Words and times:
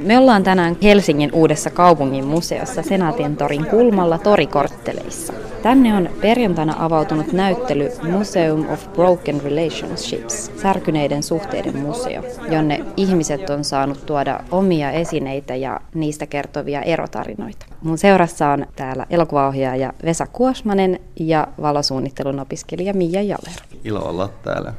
Me 0.00 0.18
ollaan 0.18 0.42
tänään 0.42 0.76
Helsingin 0.82 1.30
uudessa 1.32 1.70
kaupungin 1.70 2.26
museossa 2.26 2.82
Senaatintorin 2.82 3.66
kulmalla 3.66 4.18
torikortteleissa. 4.18 5.32
Tänne 5.62 5.94
on 5.94 6.08
perjantaina 6.20 6.74
avautunut 6.78 7.32
näyttely 7.32 7.90
Museum 8.10 8.70
of 8.70 8.92
Broken 8.92 9.40
Relationships, 9.44 10.50
särkyneiden 10.62 11.22
suhteiden 11.22 11.76
museo, 11.76 12.22
jonne 12.50 12.84
ihmiset 12.96 13.50
on 13.50 13.64
saanut 13.64 14.06
tuoda 14.06 14.40
omia 14.50 14.90
esineitä 14.90 15.54
ja 15.54 15.80
niistä 15.94 16.26
kertovia 16.26 16.82
erotarinoita. 16.82 17.66
Mun 17.82 17.98
seurassa 17.98 18.48
on 18.48 18.66
täällä 18.76 19.06
elokuvaohjaaja 19.10 19.92
Vesa 20.04 20.26
Kuosmanen 20.26 21.00
ja 21.16 21.46
valosuunnittelun 21.62 22.40
opiskelija 22.40 22.94
Mia 22.94 23.22
Jaler. 23.22 23.60
Ilo 23.84 24.00
olla 24.08 24.28
täällä. 24.42 24.72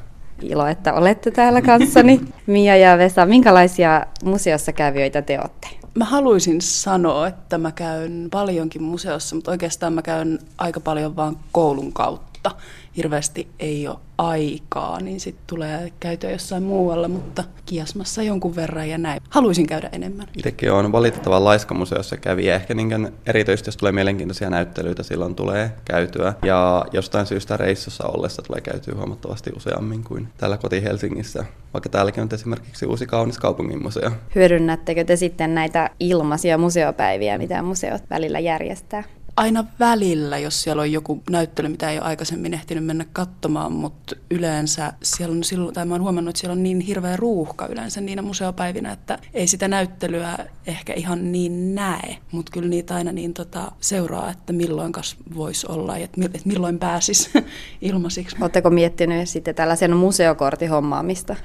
Ilo, 0.43 0.67
että 0.67 0.93
olette 0.93 1.31
täällä 1.31 1.61
kanssani. 1.61 2.21
Mia 2.47 2.75
ja 2.75 2.97
Vesa, 2.97 3.25
minkälaisia 3.25 4.05
museossa 4.23 4.73
kävijöitä 4.73 5.21
te 5.21 5.39
olette? 5.39 5.67
Mä 5.95 6.05
haluaisin 6.05 6.61
sanoa, 6.61 7.27
että 7.27 7.57
mä 7.57 7.71
käyn 7.71 8.27
paljonkin 8.31 8.83
museossa, 8.83 9.35
mutta 9.35 9.51
oikeastaan 9.51 9.93
mä 9.93 10.01
käyn 10.01 10.39
aika 10.57 10.79
paljon 10.79 11.15
vaan 11.15 11.37
koulun 11.51 11.93
kautta. 11.93 12.51
Hirveästi 12.97 13.47
ei 13.59 13.87
ole 13.87 13.97
aikaa, 14.29 14.99
niin 15.01 15.19
sitten 15.19 15.43
tulee 15.47 15.91
käytyä 15.99 16.31
jossain 16.31 16.63
muualla, 16.63 17.07
mutta 17.07 17.43
kiasmassa 17.65 18.23
jonkun 18.23 18.55
verran 18.55 18.89
ja 18.89 18.97
näin. 18.97 19.21
Haluaisin 19.29 19.67
käydä 19.67 19.89
enemmän. 19.91 20.27
Itsekin 20.37 20.71
on 20.71 20.91
valitettavan 20.91 21.43
laiskamuseossa 21.43 22.17
kävi 22.17 22.49
ehkä 22.49 22.73
niin 22.73 23.11
erityisesti 23.25 23.67
jos 23.67 23.77
tulee 23.77 23.91
mielenkiintoisia 23.91 24.49
näyttelyitä, 24.49 25.03
silloin 25.03 25.35
tulee 25.35 25.71
käytyä. 25.85 26.33
Ja 26.45 26.85
jostain 26.91 27.25
syystä 27.25 27.57
reissussa 27.57 28.07
ollessa 28.07 28.41
tulee 28.41 28.61
käytyä 28.61 28.95
huomattavasti 28.97 29.51
useammin 29.55 30.03
kuin 30.03 30.27
täällä 30.37 30.57
koti 30.57 30.83
Helsingissä, 30.83 31.45
vaikka 31.73 31.89
täälläkin 31.89 32.23
on 32.23 32.29
esimerkiksi 32.33 32.85
uusi 32.85 33.05
kaunis 33.05 33.39
kaupunginmuseo. 33.39 34.11
Hyödynnättekö 34.35 35.03
te 35.03 35.15
sitten 35.15 35.55
näitä 35.55 35.89
ilmaisia 35.99 36.57
museopäiviä, 36.57 37.37
mitä 37.37 37.61
museot 37.61 38.01
välillä 38.09 38.39
järjestää? 38.39 39.03
Aina 39.35 39.65
välillä, 39.79 40.37
jos 40.37 40.63
siellä 40.63 40.81
on 40.81 40.91
joku 40.91 41.23
näyttely, 41.29 41.69
mitä 41.69 41.91
ei 41.91 41.97
ole 41.97 42.05
aikaisemmin 42.05 42.53
ehtinyt 42.53 42.85
mennä 42.85 43.05
katsomaan, 43.13 43.71
mutta 43.71 44.15
yleensä 44.31 44.93
siellä 45.03 45.35
on 45.35 45.43
silloin, 45.43 45.73
tai 45.73 45.85
mä 45.85 45.93
oon 45.93 46.01
huomannut, 46.01 46.29
että 46.29 46.39
siellä 46.39 46.51
on 46.51 46.63
niin 46.63 46.79
hirveä 46.79 47.15
ruuhka 47.15 47.67
yleensä 47.67 48.01
niinä 48.01 48.21
museopäivinä, 48.21 48.91
että 48.91 49.19
ei 49.33 49.47
sitä 49.47 49.67
näyttelyä 49.67 50.37
ehkä 50.67 50.93
ihan 50.93 51.31
niin 51.31 51.75
näe, 51.75 52.17
mutta 52.31 52.51
kyllä 52.51 52.69
niitä 52.69 52.95
aina 52.95 53.11
niin 53.11 53.33
tota, 53.33 53.71
seuraa, 53.79 54.31
että 54.31 54.53
milloinkas 54.53 55.15
voisi 55.35 55.67
olla 55.69 55.97
ja 55.97 56.05
että 56.05 56.21
milloin 56.45 56.79
pääsis 56.79 57.29
ilmaisiksi. 57.81 58.35
Oletteko 58.41 58.69
miettinyt 58.69 59.29
sitten 59.29 59.55
tällaisen 59.55 59.97
museokortin 59.97 60.69
hommaamista? 60.69 61.35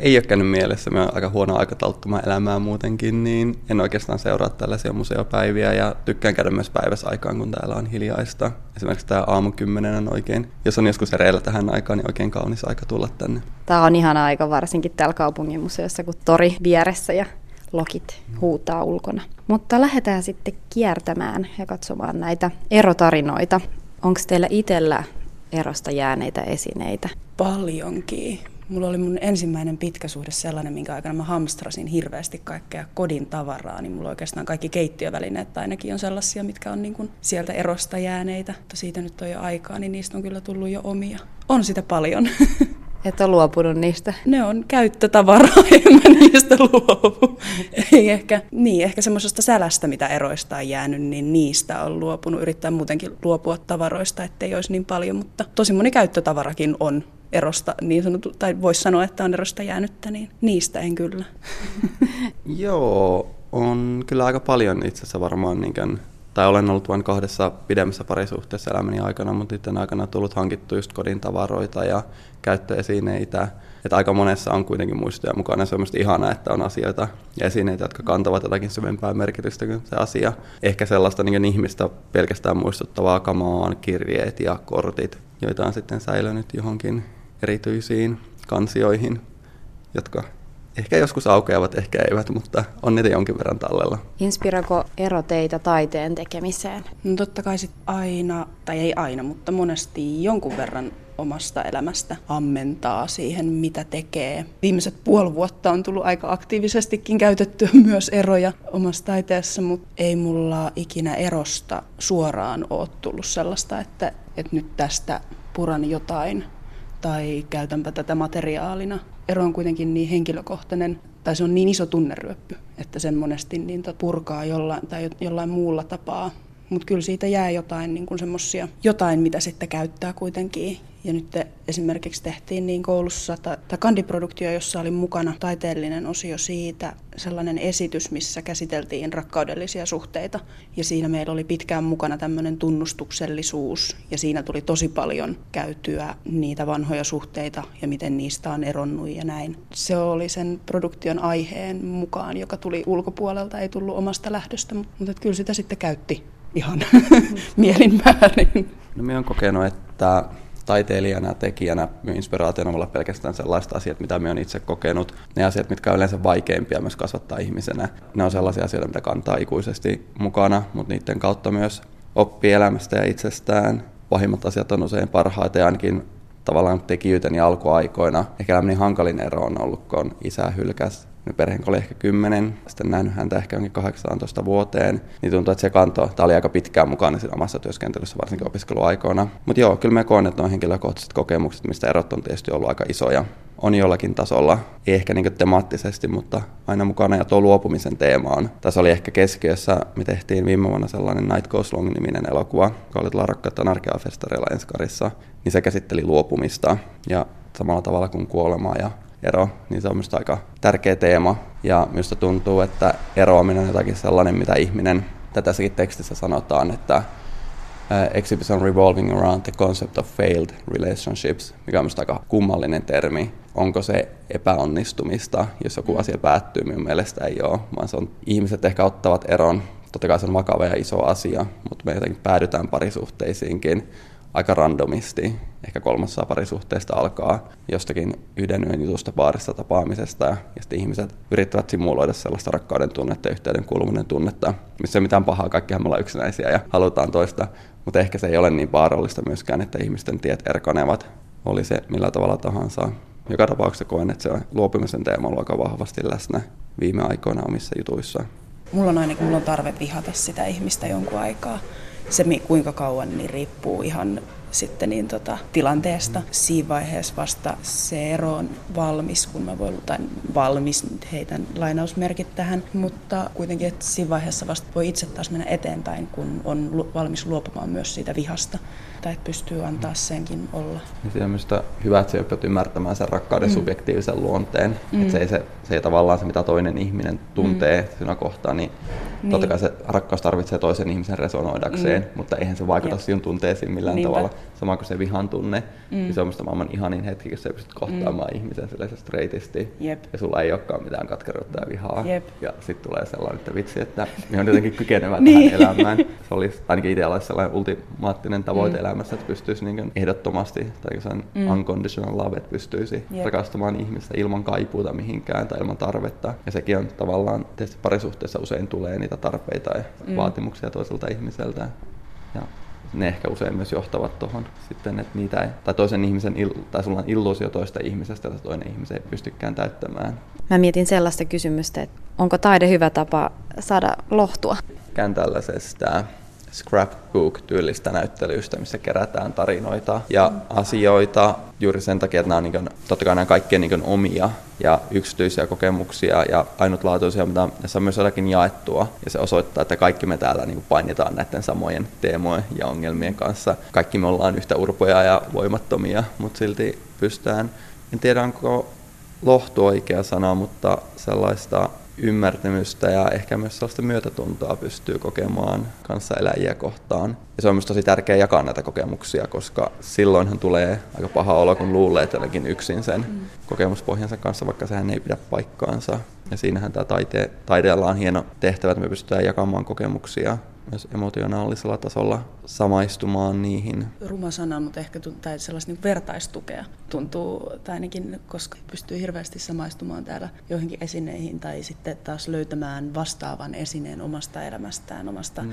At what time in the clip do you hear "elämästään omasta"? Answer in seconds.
394.42-395.42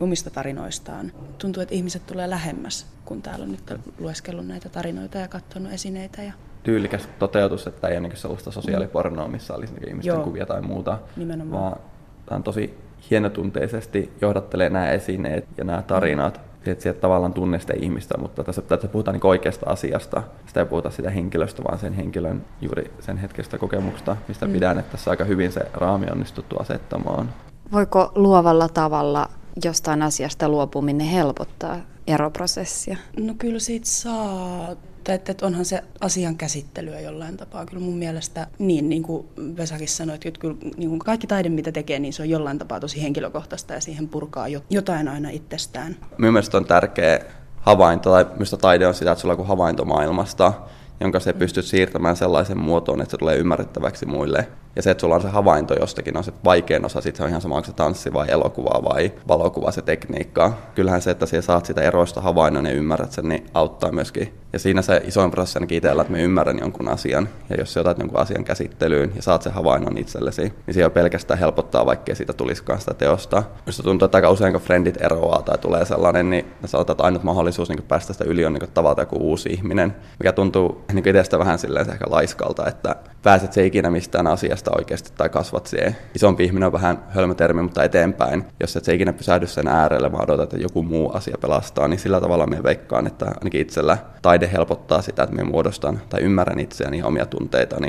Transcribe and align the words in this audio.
omista 0.00 0.30
tarinoistaan. 0.30 1.12
Tuntuu, 1.38 1.62
että 1.62 1.74
ihmiset 1.74 2.06
tulee 2.06 2.30
lähemmäs, 2.30 2.86
kun 3.04 3.22
täällä 3.22 3.42
on 3.42 3.50
nyt 3.50 3.74
lueskellut 3.98 4.46
näitä 4.46 4.68
tarinoita 4.68 5.18
ja 5.18 5.28
katsonut 5.28 5.72
esineitä 5.72 6.22
ja 6.22 6.32
tyylikäs 6.62 7.08
toteutus, 7.18 7.66
että 7.66 7.88
ei 7.88 7.98
ole 7.98 8.08
niin 8.08 8.16
sellaista 8.16 8.50
sosiaalipornoa, 8.50 9.28
missä 9.28 9.54
olisi 9.54 9.74
niin 9.74 9.88
ihmisten 9.88 10.14
Joo. 10.14 10.24
kuvia 10.24 10.46
tai 10.46 10.62
muuta, 10.62 10.98
Nimenomaan. 11.16 11.62
vaan 11.62 11.80
tämä 12.26 12.36
on 12.36 12.42
tosi 12.42 12.87
hienotunteisesti 13.10 14.12
johdattelee 14.20 14.70
nämä 14.70 14.90
esineet 14.90 15.44
ja 15.56 15.64
nämä 15.64 15.82
tarinat. 15.82 16.40
Että 16.66 16.82
sieltä 16.82 17.00
tavallaan 17.00 17.32
tunne 17.32 17.58
sitä 17.60 17.74
ihmistä, 17.76 18.18
mutta 18.18 18.44
tässä, 18.44 18.62
tässä 18.62 18.88
puhutaan 18.88 19.12
niin 19.12 19.26
oikeasta 19.26 19.70
asiasta. 19.70 20.22
Sitä 20.46 20.60
ei 20.60 20.66
puhuta 20.66 20.90
sitä 20.90 21.10
henkilöstä, 21.10 21.64
vaan 21.64 21.78
sen 21.78 21.92
henkilön 21.92 22.44
juuri 22.60 22.90
sen 23.00 23.16
hetkestä 23.16 23.58
kokemuksesta, 23.58 24.16
mistä 24.28 24.46
mm. 24.46 24.52
pidän, 24.52 24.78
että 24.78 24.92
tässä 24.92 25.10
aika 25.10 25.24
hyvin 25.24 25.52
se 25.52 25.60
raami 25.74 26.06
onnistuttu 26.12 26.56
asettamaan. 26.60 27.34
Voiko 27.72 28.12
luovalla 28.14 28.68
tavalla 28.68 29.28
jostain 29.64 30.02
asiasta 30.02 30.48
luopuminen 30.48 31.06
helpottaa 31.06 31.76
eroprosessia? 32.06 32.96
No 33.20 33.34
kyllä 33.38 33.58
siitä 33.58 33.86
saa 33.86 34.76
että, 35.14 35.32
että 35.32 35.46
onhan 35.46 35.64
se 35.64 35.84
asian 36.00 36.36
käsittelyä 36.36 37.00
jollain 37.00 37.36
tapaa. 37.36 37.66
Kyllä 37.66 37.82
mun 37.82 37.98
mielestä 37.98 38.46
niin, 38.58 38.88
niin 38.88 39.02
kuin 39.02 39.26
Vesakin 39.56 39.88
sanoi, 39.88 40.18
että 40.24 40.40
kyllä 40.40 40.56
niin 40.76 40.88
kuin 40.88 40.98
kaikki 40.98 41.26
taide, 41.26 41.48
mitä 41.48 41.72
tekee, 41.72 41.98
niin 41.98 42.12
se 42.12 42.22
on 42.22 42.30
jollain 42.30 42.58
tapaa 42.58 42.80
tosi 42.80 43.02
henkilökohtaista 43.02 43.74
ja 43.74 43.80
siihen 43.80 44.08
purkaa 44.08 44.46
jotain 44.70 45.08
aina 45.08 45.30
itsestään. 45.30 45.96
Minun 46.18 46.32
mielestä 46.32 46.56
on 46.56 46.64
tärkeä 46.64 47.20
havainto, 47.60 48.10
tai 48.10 48.26
minusta 48.32 48.56
taide 48.56 48.86
on 48.86 48.94
sitä, 48.94 49.12
että 49.12 49.22
sulla 49.22 49.34
on 49.34 49.46
havainto 49.46 49.84
maailmasta, 49.84 50.52
jonka 51.00 51.20
se 51.20 51.32
pystyt 51.32 51.64
siirtämään 51.64 52.16
sellaisen 52.16 52.58
muotoon, 52.58 53.00
että 53.00 53.10
se 53.10 53.18
tulee 53.18 53.36
ymmärrettäväksi 53.36 54.06
muille. 54.06 54.48
Ja 54.76 54.82
se, 54.82 54.90
että 54.90 55.00
sulla 55.00 55.14
on 55.14 55.22
se 55.22 55.28
havainto 55.28 55.74
jostakin, 55.74 56.16
on 56.16 56.24
se 56.24 56.32
vaikein 56.44 56.86
osa, 56.86 57.00
sitten 57.00 57.16
se 57.16 57.22
on 57.22 57.28
ihan 57.28 57.40
sama, 57.40 57.56
onko 57.56 57.66
se 57.66 57.72
tanssi 57.72 58.12
vai 58.12 58.26
elokuva 58.30 58.82
vai 58.84 59.12
valokuva, 59.28 59.70
se 59.70 59.82
tekniikka. 59.82 60.52
Kyllähän 60.74 61.02
se, 61.02 61.10
että 61.10 61.26
siellä 61.26 61.46
saat 61.46 61.66
sitä 61.66 61.80
eroista 61.80 62.20
havainnon 62.20 62.66
ja 62.66 62.72
ymmärrät 62.72 63.12
sen, 63.12 63.28
niin 63.28 63.46
auttaa 63.54 63.92
myöskin. 63.92 64.34
Ja 64.52 64.58
siinä 64.58 64.82
se 64.82 65.02
isoin 65.04 65.30
prosessi 65.30 65.58
ainakin 65.58 65.76
itsellä, 65.76 66.02
että 66.02 66.12
me 66.12 66.22
ymmärrän 66.22 66.58
jonkun 66.58 66.88
asian. 66.88 67.28
Ja 67.50 67.56
jos 67.56 67.72
sä 67.72 67.80
otat 67.80 67.98
jonkun 67.98 68.20
asian 68.20 68.44
käsittelyyn 68.44 69.12
ja 69.16 69.22
saat 69.22 69.42
sen 69.42 69.52
havainnon 69.52 69.98
itsellesi, 69.98 70.52
niin 70.66 70.74
se 70.74 70.80
jo 70.80 70.90
pelkästään 70.90 71.40
helpottaa, 71.40 71.86
vaikkei 71.86 72.16
siitä 72.16 72.32
tulisikaan 72.32 72.80
sitä 72.80 72.94
teosta. 72.94 73.42
Jos 73.66 73.76
tuntuu, 73.76 74.06
että 74.06 74.18
aika 74.18 74.30
usein 74.30 74.52
kun 74.52 74.62
frendit 74.62 75.02
eroaa 75.02 75.42
tai 75.42 75.58
tulee 75.58 75.84
sellainen, 75.84 76.30
niin 76.30 76.46
sä 76.64 76.78
otat 76.78 77.00
ainut 77.00 77.22
mahdollisuus 77.22 77.68
niin 77.68 77.82
päästä 77.82 78.12
sitä 78.12 78.24
yli 78.24 78.44
on 78.44 78.52
niin 78.52 78.70
tavata 78.74 79.02
joku 79.02 79.16
uusi 79.16 79.48
ihminen, 79.48 79.96
mikä 80.18 80.32
tuntuu 80.32 80.84
niin 80.92 81.08
itsestä 81.08 81.38
vähän 81.38 81.58
silleen 81.58 81.90
ehkä 81.90 82.04
laiskalta, 82.08 82.66
että 82.66 82.96
pääset 83.28 83.52
se 83.52 83.66
ikinä 83.66 83.90
mistään 83.90 84.26
asiasta 84.26 84.70
oikeasti 84.78 85.12
tai 85.16 85.28
kasvat 85.28 85.66
siihen. 85.66 85.96
Isompi 86.14 86.44
ihminen 86.44 86.66
on 86.66 86.72
vähän 86.72 87.04
hölmötermi, 87.08 87.62
mutta 87.62 87.84
eteenpäin. 87.84 88.44
Jos 88.60 88.76
et 88.76 88.84
se 88.84 88.94
ikinä 88.94 89.12
pysähdy 89.12 89.46
sen 89.46 89.68
äärelle, 89.68 90.12
vaan 90.12 90.24
odotat, 90.24 90.52
että 90.52 90.62
joku 90.62 90.82
muu 90.82 91.10
asia 91.14 91.36
pelastaa, 91.40 91.88
niin 91.88 91.98
sillä 91.98 92.20
tavalla 92.20 92.46
me 92.46 92.62
veikkaan, 92.62 93.06
että 93.06 93.26
ainakin 93.26 93.60
itsellä 93.60 93.98
taide 94.22 94.50
helpottaa 94.52 95.02
sitä, 95.02 95.22
että 95.22 95.36
me 95.36 95.44
muodostan 95.44 96.00
tai 96.08 96.20
ymmärrän 96.20 96.60
itseäni 96.60 96.98
ja 96.98 97.06
omia 97.06 97.26
tunteitani. 97.26 97.88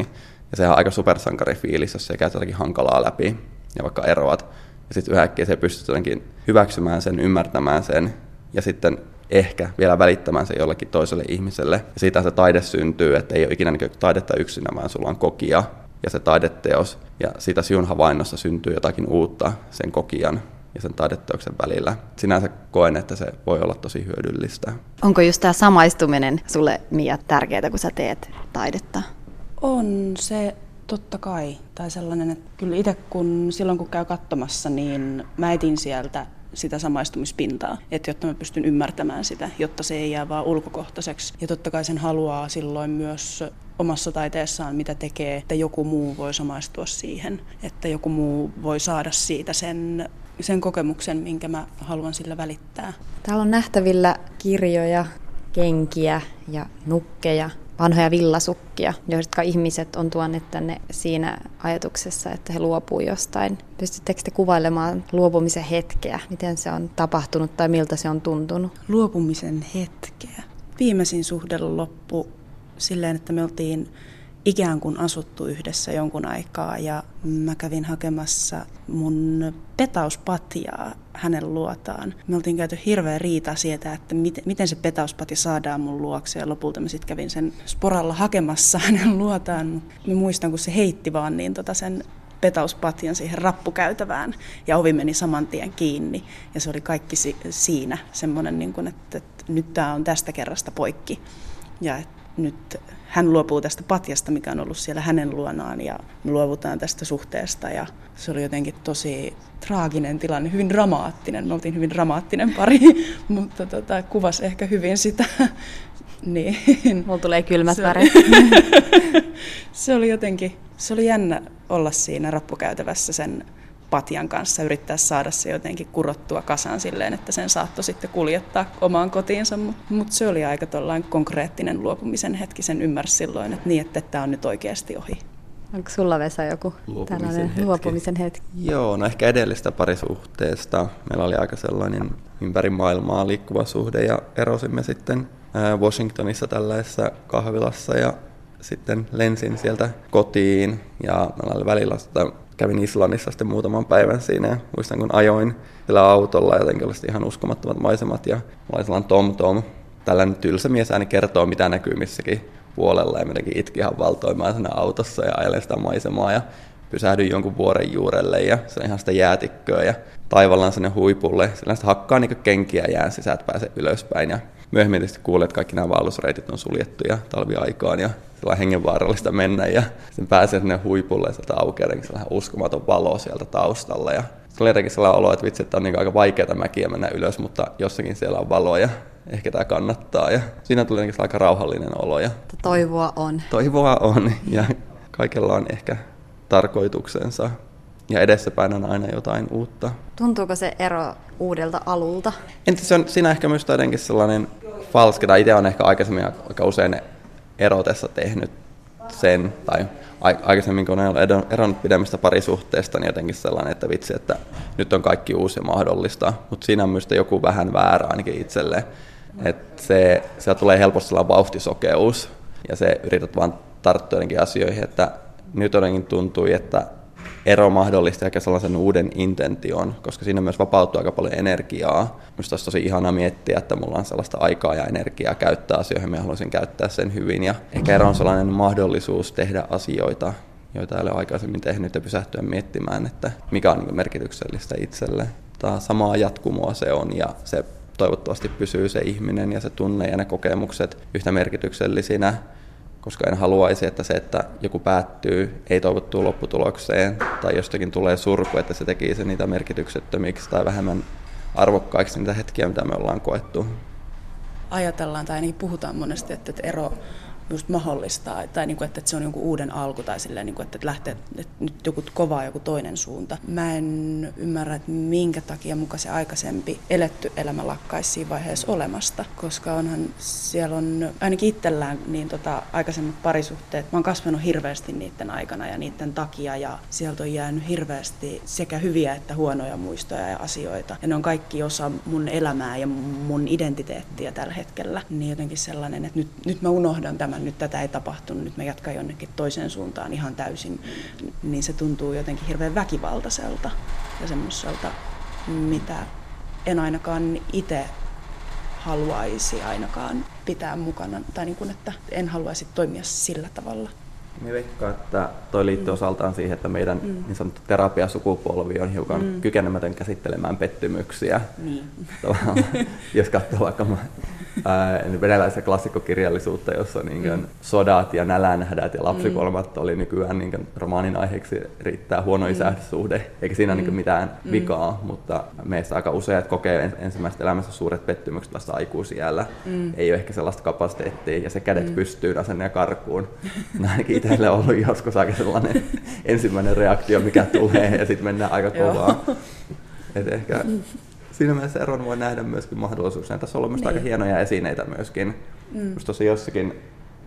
Ja 0.52 0.58
sehän 0.58 0.72
on 0.72 0.78
aika 0.78 0.92
supersankarifiilis, 0.92 1.94
jos 1.94 2.08
se 2.08 2.18
käy 2.18 2.30
jotakin 2.34 2.56
hankalaa 2.56 3.04
läpi 3.04 3.38
ja 3.78 3.84
vaikka 3.84 4.06
eroat. 4.06 4.46
Ja 4.90 4.94
sitten 4.94 5.14
yhäkkiä 5.14 5.46
se 5.46 5.56
pystyt 5.56 5.88
jotenkin 5.88 6.24
hyväksymään 6.48 7.02
sen, 7.02 7.20
ymmärtämään 7.20 7.84
sen 7.84 8.14
ja 8.54 8.62
sitten 8.62 8.98
ehkä 9.30 9.70
vielä 9.78 10.00
välittämään 10.00 10.48
se 10.48 10.54
jollekin 10.60 10.88
toiselle 10.88 11.24
ihmiselle. 11.28 11.76
Ja 11.76 12.00
siitä 12.00 12.22
se 12.22 12.32
taide 12.32 12.62
syntyy, 12.62 13.16
että 13.16 13.36
ei 13.36 13.46
ole 13.46 13.54
ikinä 13.54 13.72
niin 13.72 13.92
taidetta 14.00 14.34
yksinä, 14.38 14.70
vaan 14.76 14.90
sulla 14.90 15.10
on 15.10 15.16
kokia 15.16 15.64
ja 16.04 16.10
se 16.10 16.20
taideteos. 16.20 16.98
Ja 17.20 17.32
siitä 17.38 17.62
sinun 17.62 17.86
havainnossa 17.86 18.38
syntyy 18.38 18.74
jotakin 18.74 19.08
uutta 19.08 19.54
sen 19.72 19.92
kokijan 19.92 20.42
ja 20.76 20.82
sen 20.82 20.94
taideteoksen 20.94 21.54
välillä. 21.68 21.96
Sinänsä 22.16 22.50
koen, 22.72 22.98
että 22.98 23.16
se 23.16 23.26
voi 23.46 23.60
olla 23.60 23.74
tosi 23.74 24.06
hyödyllistä. 24.06 24.74
Onko 25.02 25.22
just 25.22 25.42
tämä 25.42 25.54
samaistuminen 25.54 26.42
sulle 26.48 26.82
Mia 26.92 27.18
tärkeää, 27.28 27.70
kun 27.70 27.80
sä 27.80 27.92
teet 27.96 28.32
taidetta? 28.54 29.02
On 29.62 30.14
se 30.20 30.56
totta 30.88 31.18
kai. 31.18 31.58
Tai 31.76 31.92
sellainen, 31.92 32.32
että 32.32 32.50
kyllä 32.58 32.76
itse 32.76 32.98
kun 33.10 33.48
silloin 33.52 33.78
kun 33.78 33.90
käy 33.90 34.06
katsomassa, 34.06 34.70
niin 34.70 35.24
mä 35.38 35.54
etin 35.54 35.78
sieltä 35.78 36.26
sitä 36.54 36.80
samaistumispintaa, 36.80 37.78
että 37.92 38.10
jotta 38.10 38.28
mä 38.28 38.34
pystyn 38.34 38.66
ymmärtämään 38.66 39.26
sitä, 39.26 39.50
jotta 39.60 39.84
se 39.84 39.96
ei 39.96 40.12
jää 40.12 40.30
vaan 40.30 40.46
ulkokohtaiseksi. 40.46 41.34
Ja 41.42 41.48
totta 41.48 41.72
kai 41.72 41.86
sen 41.86 41.98
haluaa 41.98 42.50
silloin 42.50 42.90
myös 42.90 43.44
omassa 43.80 44.12
taiteessaan, 44.12 44.76
mitä 44.76 44.96
tekee, 44.96 45.38
että 45.38 45.56
joku 45.56 45.84
muu 45.84 46.18
voi 46.18 46.34
samaistua 46.34 46.86
siihen, 46.86 47.42
että 47.64 47.88
joku 47.88 48.10
muu 48.10 48.52
voi 48.62 48.80
saada 48.80 49.12
siitä 49.12 49.54
sen, 49.54 50.10
sen 50.40 50.62
kokemuksen, 50.62 51.18
minkä 51.18 51.48
mä 51.48 51.68
haluan 51.78 52.14
sillä 52.14 52.38
välittää. 52.38 52.94
Täällä 53.24 53.42
on 53.42 53.52
nähtävillä 53.52 54.16
kirjoja, 54.38 55.06
kenkiä 55.54 56.22
ja 56.48 56.66
nukkeja, 56.86 57.50
vanhoja 57.80 58.12
villasukkia, 58.12 58.94
jotka 59.08 59.42
ihmiset 59.42 59.96
on 59.96 60.10
tuoneet 60.10 60.52
tänne 60.52 60.82
siinä 60.92 61.38
ajatuksessa, 61.64 62.32
että 62.32 62.54
he 62.54 62.60
luopuu 62.60 63.00
jostain. 63.00 63.58
Pystyttekö 63.78 64.22
te 64.24 64.32
kuvailemaan 64.32 65.04
luopumisen 65.12 65.64
hetkeä? 65.64 66.20
Miten 66.30 66.58
se 66.58 66.72
on 66.72 66.90
tapahtunut 66.96 67.58
tai 67.58 67.68
miltä 67.68 67.96
se 67.96 68.10
on 68.10 68.22
tuntunut? 68.22 68.72
Luopumisen 68.88 69.66
hetkeä. 69.76 70.44
Viimeisin 70.80 71.24
suhde 71.24 71.58
loppu 71.58 72.28
silleen, 72.78 73.16
että 73.16 73.34
me 73.34 73.44
oltiin 73.44 73.90
ikään 74.46 74.80
kuin 74.80 75.00
asuttu 75.00 75.46
yhdessä 75.46 75.92
jonkun 75.92 76.26
aikaa 76.26 76.78
ja 76.78 77.04
mä 77.24 77.56
kävin 77.56 77.86
hakemassa 77.86 78.66
mun 78.88 79.54
petauspatjaa 79.78 80.92
hänen 81.14 81.54
luotaan. 81.54 82.14
Me 82.28 82.36
oltiin 82.36 82.58
käyty 82.58 82.80
hirveä 82.86 83.20
riita 83.20 83.56
siitä, 83.56 83.94
että 83.94 84.16
miten, 84.16 84.44
miten 84.46 84.68
se 84.68 84.76
petauspatja 84.76 85.38
saadaan 85.38 85.82
mun 85.82 86.02
luokse 86.02 86.40
ja 86.40 86.50
lopulta 86.50 86.80
mä 86.80 86.88
sitten 86.88 87.08
kävin 87.08 87.30
sen 87.30 87.54
sporalla 87.66 88.14
hakemassa 88.14 88.80
hänen 88.86 89.18
luotaan. 89.18 89.82
Mä 90.08 90.16
muistan, 90.16 90.50
kun 90.50 90.60
se 90.60 90.76
heitti 90.76 91.14
vaan 91.14 91.38
niin 91.38 91.54
tota 91.54 91.74
sen 91.74 92.04
petauspatjan 92.42 93.16
siihen 93.16 93.38
rappukäytävään 93.38 94.36
ja 94.68 94.78
ovi 94.78 94.94
meni 94.94 95.14
saman 95.14 95.48
tien 95.48 95.72
kiinni 95.72 96.24
ja 96.54 96.62
se 96.62 96.70
oli 96.70 96.82
kaikki 96.82 97.16
si- 97.16 97.36
siinä 97.50 97.98
semmoinen, 98.12 98.60
niin 98.60 98.88
että, 98.88 99.18
että 99.18 99.46
nyt 99.48 99.74
tämä 99.74 99.94
on 99.94 100.04
tästä 100.04 100.32
kerrasta 100.32 100.72
poikki 100.72 101.20
ja 101.82 101.98
että 101.98 102.19
nyt 102.40 102.78
hän 103.08 103.34
luopuu 103.34 103.62
tästä 103.62 103.84
patjasta, 103.88 104.32
mikä 104.32 104.52
on 104.52 104.60
ollut 104.60 104.78
siellä 104.78 105.02
hänen 105.02 105.30
luonaan 105.30 105.82
ja 105.82 106.00
me 106.24 106.32
luovutaan 106.32 106.80
tästä 106.80 107.06
suhteesta 107.06 107.70
ja 107.70 107.86
se 108.16 108.32
oli 108.32 108.44
jotenkin 108.44 108.76
tosi 108.84 109.34
traaginen 109.68 110.20
tilanne, 110.20 110.52
hyvin 110.52 110.70
dramaattinen. 110.70 111.48
Me 111.48 111.54
oltiin 111.54 111.76
hyvin 111.76 111.90
dramaattinen 111.90 112.54
pari, 112.54 112.80
mutta 113.28 113.66
tota, 113.66 114.04
kuvas 114.04 114.40
ehkä 114.40 114.66
hyvin 114.66 114.98
sitä. 114.98 115.26
niin. 116.26 116.56
Mulla 117.06 117.20
tulee 117.20 117.44
kylmät 117.44 117.78
värit. 117.78 118.14
se 119.72 119.96
oli 119.96 120.10
jotenkin, 120.10 120.58
se 120.78 120.94
oli 120.94 121.06
jännä 121.06 121.42
olla 121.70 121.92
siinä 121.92 122.32
rappukäytävässä 122.32 123.14
sen 123.14 123.46
patjan 123.90 124.30
kanssa 124.30 124.64
yrittää 124.64 124.98
saada 124.98 125.32
se 125.32 125.50
jotenkin 125.50 125.88
kurottua 125.88 126.42
kasaan 126.42 126.80
silleen, 126.80 127.14
että 127.14 127.32
sen 127.32 127.50
saattoi 127.50 127.84
sitten 127.84 128.10
kuljettaa 128.10 128.66
omaan 128.82 129.12
kotiinsa, 129.12 129.58
mutta 129.58 129.84
mut 129.94 130.12
se 130.12 130.28
oli 130.28 130.46
aika 130.46 130.66
konkreettinen 131.10 131.84
luopumisen 131.84 132.34
hetki, 132.34 132.62
sen 132.62 132.82
ymmärsi 132.82 133.16
silloin, 133.16 133.54
että 133.54 133.70
niin, 133.70 133.82
että 133.82 134.02
tämä 134.02 134.24
on 134.24 134.32
nyt 134.32 134.46
oikeasti 134.46 134.98
ohi. 134.98 135.20
Onko 135.74 135.90
sulla 135.90 136.20
Vesa 136.20 136.44
joku 136.44 136.74
luopumisen 136.88 137.20
tällainen 137.20 137.48
hetki. 137.48 137.66
luopumisen 137.66 138.16
hetki? 138.16 138.42
Joo, 138.62 138.98
no 138.98 139.06
ehkä 139.06 139.28
edellistä 139.28 139.72
parisuhteesta. 139.72 140.88
Meillä 141.10 141.26
oli 141.26 141.36
aika 141.36 141.56
sellainen 141.56 142.10
ympäri 142.42 142.70
maailmaa 142.70 143.28
liikkuva 143.28 143.66
suhde 143.66 144.06
ja 144.06 144.20
erosimme 144.36 144.84
sitten 144.84 145.30
Washingtonissa 145.80 146.48
tällaisessa 146.48 147.12
kahvilassa 147.28 147.98
ja 147.98 148.14
sitten 148.62 149.08
lensin 149.12 149.58
sieltä 149.58 149.90
kotiin 150.12 150.80
ja 151.04 151.14
meillä 151.14 151.56
oli 151.56 151.66
välillä 151.66 151.96
kävin 152.60 152.84
Islannissa 152.84 153.32
sitten 153.32 153.48
muutaman 153.48 153.86
päivän 153.86 154.22
siinä 154.22 154.48
ja 154.48 154.58
muistan 154.78 155.00
kun 155.00 155.16
ajoin 155.16 155.56
sillä 155.88 156.04
autolla 156.04 156.56
jotenkin 156.56 156.88
oli 156.88 156.94
ihan 157.10 157.24
uskomattomat 157.24 157.80
maisemat 157.80 158.28
ja 158.28 158.36
mä 158.36 158.42
olin 158.74 158.86
sellainen 158.86 159.08
Tom 159.08 159.36
Tom. 159.36 159.64
Tällainen 160.06 160.36
tylsä 160.36 160.70
mies 160.70 160.92
aina 160.92 161.06
kertoo 161.06 161.46
mitä 161.46 161.70
näkyy 161.70 161.94
missäkin 161.96 162.50
puolella 162.76 163.20
ja 163.20 163.26
minäkin 163.26 163.58
itkin 163.58 163.82
ihan 163.82 163.98
valtoimaan 163.98 164.54
siinä 164.54 164.70
autossa 164.72 165.26
ja 165.26 165.32
ajelen 165.38 165.62
sitä 165.62 165.76
maisemaa 165.76 166.32
ja 166.32 166.42
pysähdyin 166.92 167.30
jonkun 167.30 167.58
vuoren 167.58 167.94
juurelle 167.94 168.42
ja 168.42 168.58
se 168.68 168.80
on 168.80 168.86
ihan 168.86 169.00
sitä 169.00 169.12
jäätikköä 169.12 169.84
ja 169.84 169.94
taivallaan 170.30 170.72
sinne 170.72 170.90
huipulle. 170.90 171.50
Sillä 171.54 171.76
hakkaa 171.84 172.20
niin 172.20 172.36
kenkiä 172.36 172.86
jään 172.92 173.12
sisään, 173.12 173.34
että 173.34 173.52
pääsee 173.52 173.72
ylöspäin 173.76 174.30
ja 174.30 174.40
myöhemmin 174.72 175.02
tietysti 175.02 175.20
kuulee, 175.24 175.46
että 175.46 175.56
kaikki 175.56 175.76
nämä 175.76 175.90
vaellusreitit 175.90 176.50
on 176.50 176.58
suljettu 176.58 177.04
ja 177.10 177.18
talviaikaan 177.30 178.00
ja 178.00 178.10
sillä 178.40 178.56
hengenvaarallista 178.56 179.32
mennä 179.32 179.66
ja 179.66 179.84
sen 180.12 180.28
pääsee 180.28 180.60
sinne 180.60 180.80
huipulle 180.84 181.28
ja 181.28 181.34
sieltä 181.34 181.54
aukeaa 181.58 181.90
sellainen 182.02 182.34
uskomaton 182.34 182.88
valo 182.88 183.18
sieltä 183.18 183.46
taustalla 183.46 184.12
ja 184.12 184.24
se 184.50 184.64
oli 184.64 184.70
jotenkin 184.70 184.92
sellainen 184.92 185.20
olo, 185.20 185.34
että 185.34 185.46
vitsi, 185.46 185.64
että 185.64 185.78
on 185.78 185.84
niin 185.84 186.00
aika 186.00 186.14
vaikeaa 186.14 186.56
mäkiä 186.56 186.90
mennä 186.90 187.10
ylös, 187.14 187.40
mutta 187.40 187.68
jossakin 187.80 188.16
siellä 188.16 188.40
on 188.40 188.50
valoa 188.50 188.80
ja 188.80 188.90
ehkä 189.28 189.52
tämä 189.52 189.66
kannattaa. 189.66 190.32
Ja 190.32 190.40
siinä 190.64 190.86
tuli 190.86 191.00
jotenkin 191.00 191.22
aika 191.22 191.38
rauhallinen 191.38 192.02
olo. 192.02 192.20
Ja 192.20 192.30
toivoa 192.62 193.14
on. 193.16 193.42
Toivoa 193.50 193.96
on 193.96 194.32
ja 194.48 194.64
kaikella 195.12 195.54
on 195.54 195.66
ehkä 195.70 195.98
tarkoituksensa. 196.50 197.50
Ja 198.10 198.22
edessäpäin 198.22 198.74
on 198.74 198.86
aina 198.86 199.08
jotain 199.14 199.48
uutta. 199.52 199.92
Tuntuuko 200.16 200.56
se 200.56 200.76
ero 200.80 201.16
uudelta 201.40 201.82
alulta? 201.86 202.32
Entä 202.68 202.82
se 202.82 202.96
on 202.96 203.08
siinä 203.08 203.32
ehkä 203.32 203.50
myös 203.50 203.66
jotenkin 203.68 204.00
sellainen 204.00 204.48
falske, 204.94 205.28
tai 205.28 205.42
itse 205.42 205.56
on 205.56 205.66
ehkä 205.66 205.84
aikaisemmin 205.84 206.26
aika 206.26 206.66
usein 206.66 207.02
erotessa 207.60 208.08
tehnyt 208.08 208.52
sen, 209.08 209.54
tai 209.66 209.86
aikaisemmin 210.22 210.86
kun 210.86 211.00
olen 211.00 211.44
eronnut 211.50 211.82
pidemmästä 211.82 212.18
parisuhteesta, 212.18 213.00
niin 213.00 213.08
jotenkin 213.08 213.36
sellainen, 213.36 213.72
että 213.72 213.90
vitsi, 213.90 214.16
että 214.16 214.36
nyt 214.78 214.94
on 214.94 215.02
kaikki 215.02 215.36
uusi 215.36 215.60
ja 215.60 215.64
mahdollista, 215.64 216.34
mutta 216.50 216.66
siinä 216.66 216.84
on 216.84 216.90
myös 216.90 217.08
joku 217.12 217.42
vähän 217.42 217.74
väärä 217.74 218.08
ainakin 218.10 218.42
itselle, 218.42 218.86
että 219.46 219.84
se, 219.84 220.24
se 220.38 220.56
tulee 220.56 220.80
helposti 220.80 221.10
sellainen 221.10 221.36
vauhtisokeus, 221.36 222.30
ja 222.70 222.76
se 222.76 223.00
yrität 223.04 223.36
vaan 223.36 223.54
tarttua 223.82 224.18
jotenkin 224.18 224.42
asioihin, 224.42 224.84
että 224.84 225.12
nyt 225.54 225.74
jotenkin 225.74 226.06
tuntui, 226.06 226.54
että 226.54 226.88
ero 227.46 227.70
mahdollista 227.70 228.26
ehkä 228.26 228.40
sellaisen 228.40 228.76
uuden 228.76 229.10
intention, 229.16 229.96
koska 230.02 230.26
siinä 230.26 230.42
myös 230.42 230.60
vapautuu 230.60 231.00
aika 231.00 231.12
paljon 231.12 231.34
energiaa. 231.34 232.20
Minusta 232.38 232.54
olisi 232.54 232.66
tosi 232.66 232.80
ihana 232.80 233.12
miettiä, 233.12 233.58
että 233.58 233.76
mulla 233.76 233.98
on 233.98 234.06
sellaista 234.06 234.38
aikaa 234.38 234.76
ja 234.76 234.86
energiaa 234.86 235.36
käyttää 235.36 235.78
asioihin, 235.78 236.14
ja 236.14 236.22
haluaisin 236.22 236.50
käyttää 236.50 236.90
sen 236.90 237.14
hyvin. 237.14 237.44
Ja 237.44 237.56
ehkä 237.74 237.96
ero 237.96 238.08
on 238.08 238.16
sellainen 238.16 238.48
mahdollisuus 238.48 239.32
tehdä 239.32 239.64
asioita, 239.70 240.34
joita 240.74 240.96
ei 240.96 241.02
ole 241.02 241.12
aikaisemmin 241.12 241.62
tehnyt 241.62 241.96
ja 241.96 242.02
pysähtyä 242.02 242.42
miettimään, 242.42 243.06
että 243.06 243.32
mikä 243.52 243.72
on 243.72 243.80
niin 243.80 243.96
merkityksellistä 243.96 244.76
itselle. 244.80 245.28
Tämä 245.60 245.80
samaa 245.80 246.16
jatkumoa 246.16 246.74
se 246.74 246.94
on 246.94 247.18
ja 247.18 247.28
se 247.44 247.66
toivottavasti 247.98 248.50
pysyy 248.50 248.90
se 248.90 249.00
ihminen 249.00 249.52
ja 249.52 249.60
se 249.60 249.70
tunne 249.70 250.08
ja 250.08 250.18
ne 250.18 250.26
kokemukset 250.26 250.98
yhtä 251.14 251.32
merkityksellisinä 251.32 252.34
koska 253.02 253.30
en 253.30 253.38
haluaisi, 253.38 253.86
että 253.86 254.04
se, 254.04 254.14
että 254.14 254.44
joku 254.62 254.80
päättyy 254.80 255.64
ei-toivottuun 255.70 256.24
lopputulokseen 256.24 257.18
tai 257.42 257.56
jostakin 257.56 257.92
tulee 257.92 258.18
surku, 258.18 258.58
että 258.58 258.74
se 258.74 258.86
tekisi 258.86 259.26
niitä 259.26 259.48
merkityksettömiksi 259.48 260.50
tai 260.50 260.66
vähemmän 260.66 261.04
arvokkaiksi 261.56 262.20
niitä 262.20 262.34
hetkiä, 262.34 262.68
mitä 262.68 262.86
me 262.86 262.96
ollaan 262.96 263.22
koettu. 263.22 263.66
Ajatellaan 264.72 265.26
tai 265.26 265.36
ainakin 265.36 265.56
puhutaan 265.56 265.96
monesti, 265.96 266.34
että 266.34 266.54
ero 266.64 266.94
just 267.50 267.70
mahdollistaa, 267.70 268.48
tai 268.48 268.68
niin 268.68 268.78
kuin, 268.78 268.86
että 268.86 269.02
se 269.06 269.16
on 269.16 269.24
jonkun 269.24 269.44
uuden 269.44 269.74
alku 269.74 270.04
tai 270.04 270.20
silleen, 270.20 270.46
niin 270.46 270.56
kuin, 270.56 270.66
että 270.66 270.80
lähtee 270.84 271.18
että 271.38 271.54
nyt 271.60 271.86
joku 271.86 272.04
kova 272.14 272.44
joku 272.44 272.60
toinen 272.60 272.98
suunta. 272.98 273.38
Mä 273.48 273.76
en 273.76 274.34
ymmärrä, 274.38 274.76
että 274.76 274.92
minkä 274.92 275.42
takia 275.42 275.76
muka 275.76 275.98
se 275.98 276.10
aikaisempi 276.10 276.80
eletty 276.90 277.32
elämä 277.38 277.68
lakkaisi 277.68 278.10
siinä 278.10 278.30
vaiheessa 278.30 278.72
olemasta, 278.72 279.26
koska 279.36 279.74
onhan 279.74 280.06
siellä 280.18 280.76
on 280.76 281.10
ainakin 281.22 281.50
itsellään 281.50 282.00
niin 282.08 282.30
tota, 282.30 282.64
aikaisemmat 282.74 283.24
parisuhteet, 283.24 283.92
mä 283.92 283.96
oon 283.96 284.04
kasvanut 284.04 284.44
hirveästi 284.44 284.94
niiden 284.94 285.32
aikana 285.32 285.68
ja 285.68 285.78
niiden 285.78 286.14
takia 286.14 286.58
ja 286.58 286.80
sieltä 286.90 287.24
on 287.24 287.34
jäänyt 287.34 287.68
hirveästi 287.68 288.42
sekä 288.46 288.78
hyviä 288.78 289.16
että 289.16 289.36
huonoja 289.36 289.78
muistoja 289.78 290.30
ja 290.30 290.38
asioita. 290.38 290.96
Ja 291.02 291.08
ne 291.08 291.16
on 291.16 291.22
kaikki 291.22 291.64
osa 291.64 291.92
mun 292.06 292.28
elämää 292.28 292.78
ja 292.78 292.88
mun 292.88 293.48
identiteettiä 293.48 294.32
tällä 294.32 294.54
hetkellä. 294.54 295.02
Niin 295.10 295.30
jotenkin 295.30 295.58
sellainen, 295.58 296.06
että 296.06 296.20
nyt, 296.20 296.28
nyt 296.46 296.62
mä 296.62 296.70
unohdan 296.70 297.18
tämän 297.18 297.39
nyt 297.46 297.58
tätä 297.58 297.82
ei 297.82 297.88
tapahtunut, 297.88 298.44
nyt 298.44 298.58
mä 298.58 298.64
jatkan 298.64 298.96
jonnekin 298.96 299.30
toiseen 299.36 299.70
suuntaan 299.70 300.14
ihan 300.14 300.36
täysin, 300.36 300.80
niin 301.44 301.64
se 301.64 301.74
tuntuu 301.74 302.14
jotenkin 302.14 302.48
hirveän 302.48 302.76
väkivaltaiselta 302.76 303.70
ja 304.22 304.28
semmoiselta, 304.28 304.92
mitä 305.48 305.96
en 306.66 306.80
ainakaan 306.80 307.38
itse 307.54 307.86
haluaisi 308.80 309.62
ainakaan 309.62 310.26
pitää 310.46 310.76
mukana, 310.76 311.22
tai 311.34 311.46
niin 311.46 311.56
kuin, 311.56 311.70
että 311.72 311.94
en 312.12 312.28
haluaisi 312.28 312.68
toimia 312.76 313.04
sillä 313.04 313.50
tavalla. 313.54 313.90
Minä 314.42 314.54
veikkaan, 314.54 314.92
että 314.92 315.30
toi 315.52 315.66
liittyy 315.66 315.88
mm. 315.88 315.94
osaltaan 315.94 316.36
siihen, 316.36 316.54
että 316.54 316.68
meidän 316.68 317.00
mm. 317.04 317.24
niin 317.28 317.36
sanottu 317.36 317.62
terapiasukupolvi 317.68 318.80
on 318.80 318.92
hiukan 318.92 319.24
mm. 319.24 319.42
kykenemätön 319.42 319.96
käsittelemään 319.96 320.58
pettymyksiä. 320.58 321.42
Niin. 321.58 321.84
jos 323.14 323.30
katsoo 323.30 323.60
vaikka 323.60 323.86
venäläistä 325.22 325.62
klassikkokirjallisuutta, 325.62 326.74
jossa 326.74 327.04
niin 327.04 327.32
mm. 327.32 327.46
sodat 327.62 328.14
ja 328.14 328.26
nälänhädät 328.26 328.94
ja 328.94 329.04
lapsikolmat 329.04 329.76
mm. 329.76 329.82
oli 329.82 329.96
nykyään 329.96 330.40
niin 330.40 330.68
romaanin 330.76 331.18
aiheeksi 331.18 331.62
riittää 331.80 332.22
huono 332.22 332.46
mm. 332.46 332.52
isäsuhde, 332.52 333.26
eikä 333.42 333.56
siinä 333.56 333.76
mm. 333.76 333.82
niin 333.82 333.94
mitään 333.94 334.32
mm. 334.44 334.52
vikaa, 334.52 335.00
mutta 335.04 335.44
meistä 335.64 335.96
aika 335.96 336.12
useat 336.12 336.48
kokee 336.48 336.92
ensimmäistä 337.00 337.44
elämässä 337.44 337.72
suuret 337.72 338.06
pettymykset 338.06 338.54
vasta 338.54 338.74
aikuisiällä. 338.74 339.46
Mm. 339.66 339.94
Ei 339.98 340.12
ole 340.12 340.20
ehkä 340.20 340.34
sellaista 340.34 340.64
kapasiteettia 340.64 341.38
ja 341.38 341.50
se 341.50 341.60
kädet 341.60 341.90
mm. 341.90 341.96
pystyy 341.96 342.40
asenne 342.40 342.64
ja 342.64 342.70
karkuun. 342.70 343.28
ainakin 343.92 344.18
itselle 344.18 344.50
ollut 344.50 344.78
joskus 344.88 345.18
aika 345.18 345.34
sellainen 345.34 345.84
ensimmäinen 346.26 346.78
reaktio, 346.78 347.20
mikä 347.20 347.44
tulee 347.44 347.96
ja 347.96 348.06
sitten 348.06 348.26
mennään 348.26 348.52
aika 348.52 348.72
kovaa. 348.72 349.24
Et 350.16 350.28
ehkä 350.28 350.64
siinä 351.32 351.54
mielessä 351.54 351.80
eron 351.80 352.06
voi 352.06 352.18
nähdä 352.18 352.44
myöskin 352.44 352.78
mahdollisuuksia. 352.78 353.38
Tässä 353.38 353.58
on 353.58 353.64
ollut 353.64 353.80
niin. 353.80 353.88
aika 353.88 354.00
hienoja 354.00 354.40
esineitä 354.40 354.86
myöskin. 354.86 355.36
Mm. 355.72 355.94
Just 355.94 356.06
tosi 356.08 356.26
jossakin 356.26 356.82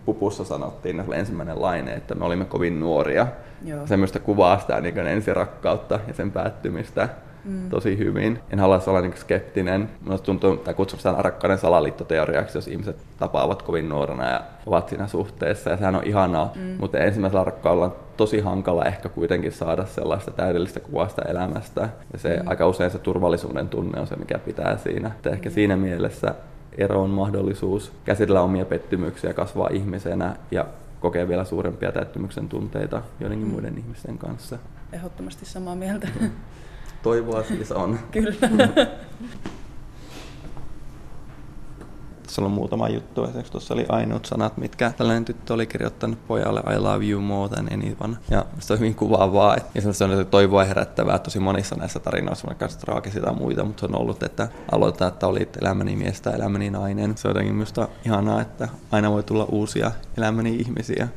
pupussa 0.05 0.43
sanottiin 0.43 1.03
ensimmäinen 1.15 1.61
laine, 1.61 1.93
että 1.93 2.15
me 2.15 2.25
olimme 2.25 2.45
kovin 2.45 2.79
nuoria. 2.79 3.27
Joo. 3.65 3.87
Se 3.87 3.97
myös 3.97 4.11
kuvaa 4.23 4.59
sitä 4.59 4.81
niin 4.81 4.97
ensirakkautta 4.97 5.99
ja 6.07 6.13
sen 6.13 6.31
päättymistä 6.31 7.09
mm. 7.45 7.69
tosi 7.69 7.97
hyvin. 7.97 8.39
En 8.49 8.59
halua 8.59 8.81
olla 8.87 9.01
niin 9.01 9.17
skeptinen. 9.17 9.89
Minusta 10.01 10.25
tuntuu, 10.25 10.53
että 10.53 10.73
kutsutaan 10.73 11.25
rakkauden 11.25 11.57
salaliittoteoriaksi, 11.57 12.57
jos 12.57 12.67
ihmiset 12.67 12.97
tapaavat 13.19 13.61
kovin 13.61 13.89
nuorena 13.89 14.29
ja 14.29 14.41
ovat 14.65 14.89
siinä 14.89 15.07
suhteessa. 15.07 15.69
Ja 15.69 15.77
sehän 15.77 15.95
on 15.95 16.03
ihanaa, 16.03 16.51
mm. 16.55 16.75
mutta 16.79 16.97
ensimmäisellä 16.97 17.43
rakkaudella 17.43 17.85
on 17.85 17.95
tosi 18.17 18.39
hankala 18.39 18.85
ehkä 18.85 19.09
kuitenkin 19.09 19.51
saada 19.51 19.85
sellaista 19.85 20.31
täydellistä 20.31 20.79
kuvasta 20.79 21.21
elämästä. 21.21 21.89
Ja 22.13 22.19
se 22.19 22.39
mm. 22.39 22.47
aika 22.47 22.67
usein 22.67 22.91
se 22.91 22.99
turvallisuuden 22.99 23.69
tunne 23.69 24.01
on 24.01 24.07
se, 24.07 24.15
mikä 24.15 24.39
pitää 24.39 24.77
siinä. 24.77 25.07
Että 25.07 25.29
ehkä 25.29 25.49
mm. 25.49 25.53
siinä 25.53 25.77
mielessä 25.77 26.35
ero 26.77 27.01
on 27.03 27.09
mahdollisuus 27.09 27.91
käsitellä 28.05 28.41
omia 28.41 28.65
pettymyksiä, 28.65 29.33
kasvaa 29.33 29.69
ihmisenä 29.71 30.35
ja 30.51 30.65
kokea 30.99 31.27
vielä 31.27 31.43
suurempia 31.43 31.91
täyttymyksen 31.91 32.49
tunteita 32.49 33.01
joidenkin 33.19 33.47
mm. 33.47 33.53
muiden 33.53 33.77
ihmisten 33.77 34.17
kanssa. 34.17 34.57
Ehdottomasti 34.93 35.45
samaa 35.45 35.75
mieltä. 35.75 36.07
Toivoa 37.03 37.43
siis 37.43 37.71
on. 37.71 37.99
Kyllä. 38.11 38.33
Tässä 42.23 42.41
on 42.41 42.51
muutama 42.51 42.89
juttu. 42.89 43.23
Esimerkiksi 43.23 43.51
tuossa 43.51 43.73
oli 43.73 43.85
ainoat 43.89 44.25
sanat, 44.25 44.57
mitkä 44.57 44.93
tällainen 44.97 45.25
tyttö 45.25 45.53
oli 45.53 45.67
kirjoittanut 45.67 46.27
pojalle 46.27 46.63
I 46.75 46.77
love 46.77 47.05
you 47.05 47.21
more 47.21 47.49
than 47.49 47.67
anyone. 47.73 48.17
Ja 48.29 48.45
se 48.59 48.73
on 48.73 48.79
hyvin 48.79 48.95
kuvaavaa. 48.95 49.57
Ja 49.75 49.81
se 49.81 50.03
on 50.03 50.25
toivoa 50.25 50.63
herättävää 50.63 51.19
tosi 51.19 51.39
monissa 51.39 51.75
näissä 51.75 51.99
tarinoissa, 51.99 52.47
vaikka 52.47 52.67
traagisia 52.67 53.21
tai 53.21 53.33
muita, 53.33 53.63
mutta 53.63 53.79
se 53.79 53.85
on 53.85 54.01
ollut, 54.01 54.23
että 54.23 54.47
aloitetaan, 54.71 55.13
että 55.13 55.27
olit 55.27 55.57
elämäni 55.61 55.95
mies 55.95 56.21
tai 56.21 56.35
elämäni 56.35 56.69
nainen. 56.69 57.17
Se 57.17 57.27
on 57.27 57.29
jotenkin 57.29 57.55
minusta 57.55 57.87
ihanaa, 58.05 58.41
että 58.41 58.69
aina 58.91 59.11
voi 59.11 59.23
tulla 59.23 59.45
uusia 59.45 59.91
elämäni 60.17 60.55
ihmisiä. 60.55 61.07